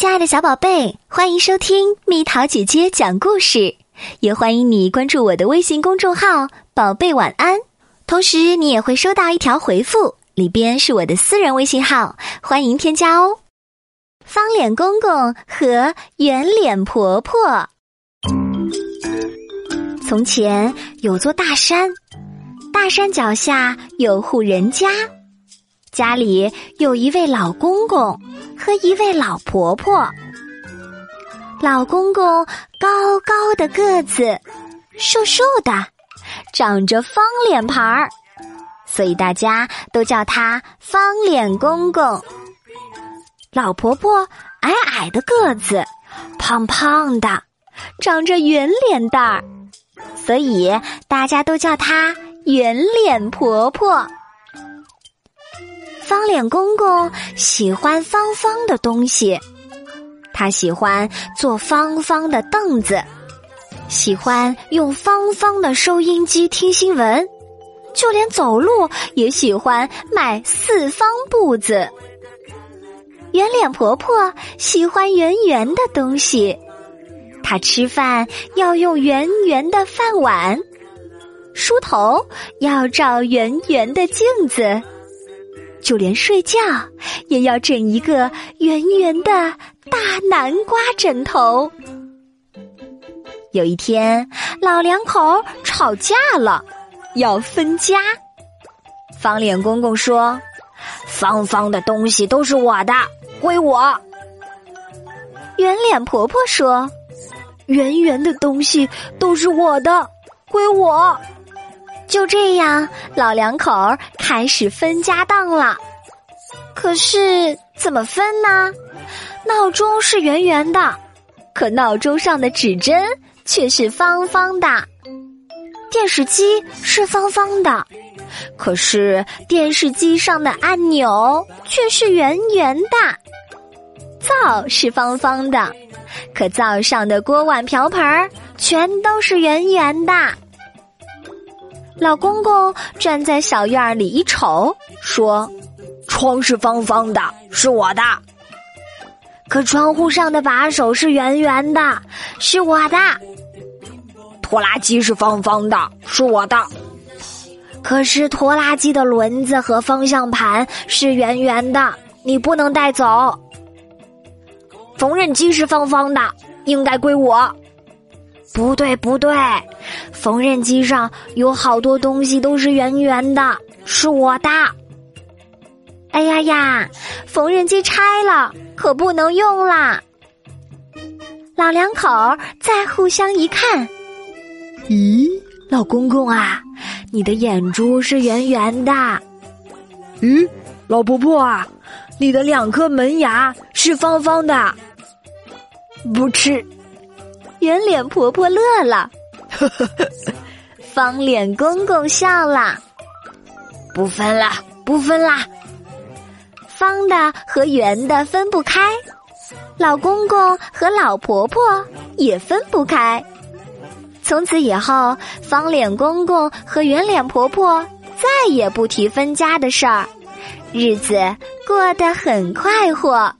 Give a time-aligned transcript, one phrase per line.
[0.00, 3.76] 亲爱的小宝贝，欢迎收听蜜桃姐姐讲故事，
[4.20, 7.58] 也欢迎你关注我的微信公众号“宝贝晚安”。
[8.08, 13.40] 同时，你也会收到一条回复，里边是我的私人微信号，欢迎添加哦。
[14.24, 17.68] 方脸公公和圆脸婆婆。
[20.08, 21.90] 从前有座大山，
[22.72, 24.88] 大山脚下有户人家。
[25.92, 28.18] 家里有一位老公公
[28.60, 30.08] 和一位老婆婆。
[31.60, 32.44] 老公公
[32.78, 34.38] 高高的个子，
[34.98, 35.72] 瘦瘦的，
[36.52, 38.08] 长着方脸盘儿，
[38.86, 42.22] 所以大家都叫他方脸公公。
[43.52, 44.28] 老婆婆
[44.60, 45.84] 矮矮的个子，
[46.38, 47.42] 胖胖的，
[48.00, 49.44] 长着圆脸蛋儿，
[50.14, 50.70] 所以
[51.08, 52.14] 大家都叫她
[52.46, 54.06] 圆脸婆婆。
[56.10, 59.38] 方脸公公喜欢方方的东西，
[60.32, 63.00] 他喜欢坐方方的凳子，
[63.88, 67.24] 喜欢用方方的收音机听新闻，
[67.94, 71.88] 就连走路也喜欢迈四方步子。
[73.30, 76.58] 圆脸婆婆喜欢圆圆的东西，
[77.40, 80.58] 她吃饭要用圆圆的饭碗，
[81.54, 82.26] 梳头
[82.58, 84.82] 要照圆圆的镜子。
[85.90, 86.56] 就连睡觉
[87.26, 89.32] 也要枕一个圆圆的
[89.90, 89.98] 大
[90.30, 91.68] 南瓜枕头。
[93.50, 94.24] 有一天，
[94.62, 96.64] 老两口吵架了，
[97.16, 97.98] 要分家。
[99.18, 100.40] 方脸公公说
[101.08, 102.92] ：“方方的东西都是我的，
[103.40, 103.92] 归我。”
[105.58, 106.88] 圆脸婆婆说
[107.66, 110.08] ：“圆圆的东西都是我的，
[110.48, 111.20] 归我。”
[112.10, 113.72] 就这样，老两口
[114.18, 115.76] 开始分家当了。
[116.74, 118.72] 可是怎么分呢？
[119.46, 120.92] 闹钟是圆圆的，
[121.54, 123.02] 可闹钟上的指针
[123.44, 124.66] 却是方方的；
[125.92, 127.86] 电视机是方方的，
[128.56, 132.96] 可是电视机上的按钮却是圆圆的；
[134.18, 135.72] 灶是方方的，
[136.34, 140.12] 可灶上的锅碗瓢盆全都是圆圆的。
[142.00, 145.48] 老公公站在小院里一瞅，说
[146.08, 148.02] ：“窗是方方的，是我的；
[149.48, 152.00] 可窗户上的把手是圆圆的，
[152.38, 152.96] 是我的；
[154.40, 156.56] 拖拉机是方方的，是我的；
[157.82, 163.38] 可是拖拉机的轮子和方向盘是圆圆的，你不能带走；
[164.96, 166.20] 缝纫机是方方的，
[166.64, 167.54] 应该归我。”
[168.52, 169.32] 不对，不对，
[170.12, 174.48] 缝纫机上有好多东西都是圆圆的，是我的。
[176.10, 176.90] 哎呀呀，
[177.26, 180.02] 缝纫机拆了，可不能用啦。
[181.56, 182.08] 老两口
[182.60, 183.88] 再互相一看，
[184.88, 185.28] 咦，
[185.68, 186.60] 老公公啊，
[187.12, 188.92] 你的眼珠是圆圆的。
[190.20, 190.48] 咦，
[190.88, 191.66] 老婆婆啊，
[192.18, 194.74] 你的两颗门牙是方方的。
[196.12, 196.64] 不吃。
[197.60, 199.10] 圆脸婆婆乐了，
[200.94, 202.78] 方脸公公笑了，
[203.94, 204.50] 不分了，
[204.84, 205.46] 不分啦。
[206.66, 208.80] 方的和圆的分不开，
[209.76, 211.84] 老公公和老婆婆
[212.16, 213.22] 也分不开。
[214.22, 217.84] 从此以后，方脸公公和圆脸婆婆
[218.16, 220.08] 再也不提分家的事儿，
[220.72, 223.34] 日子过得很快活。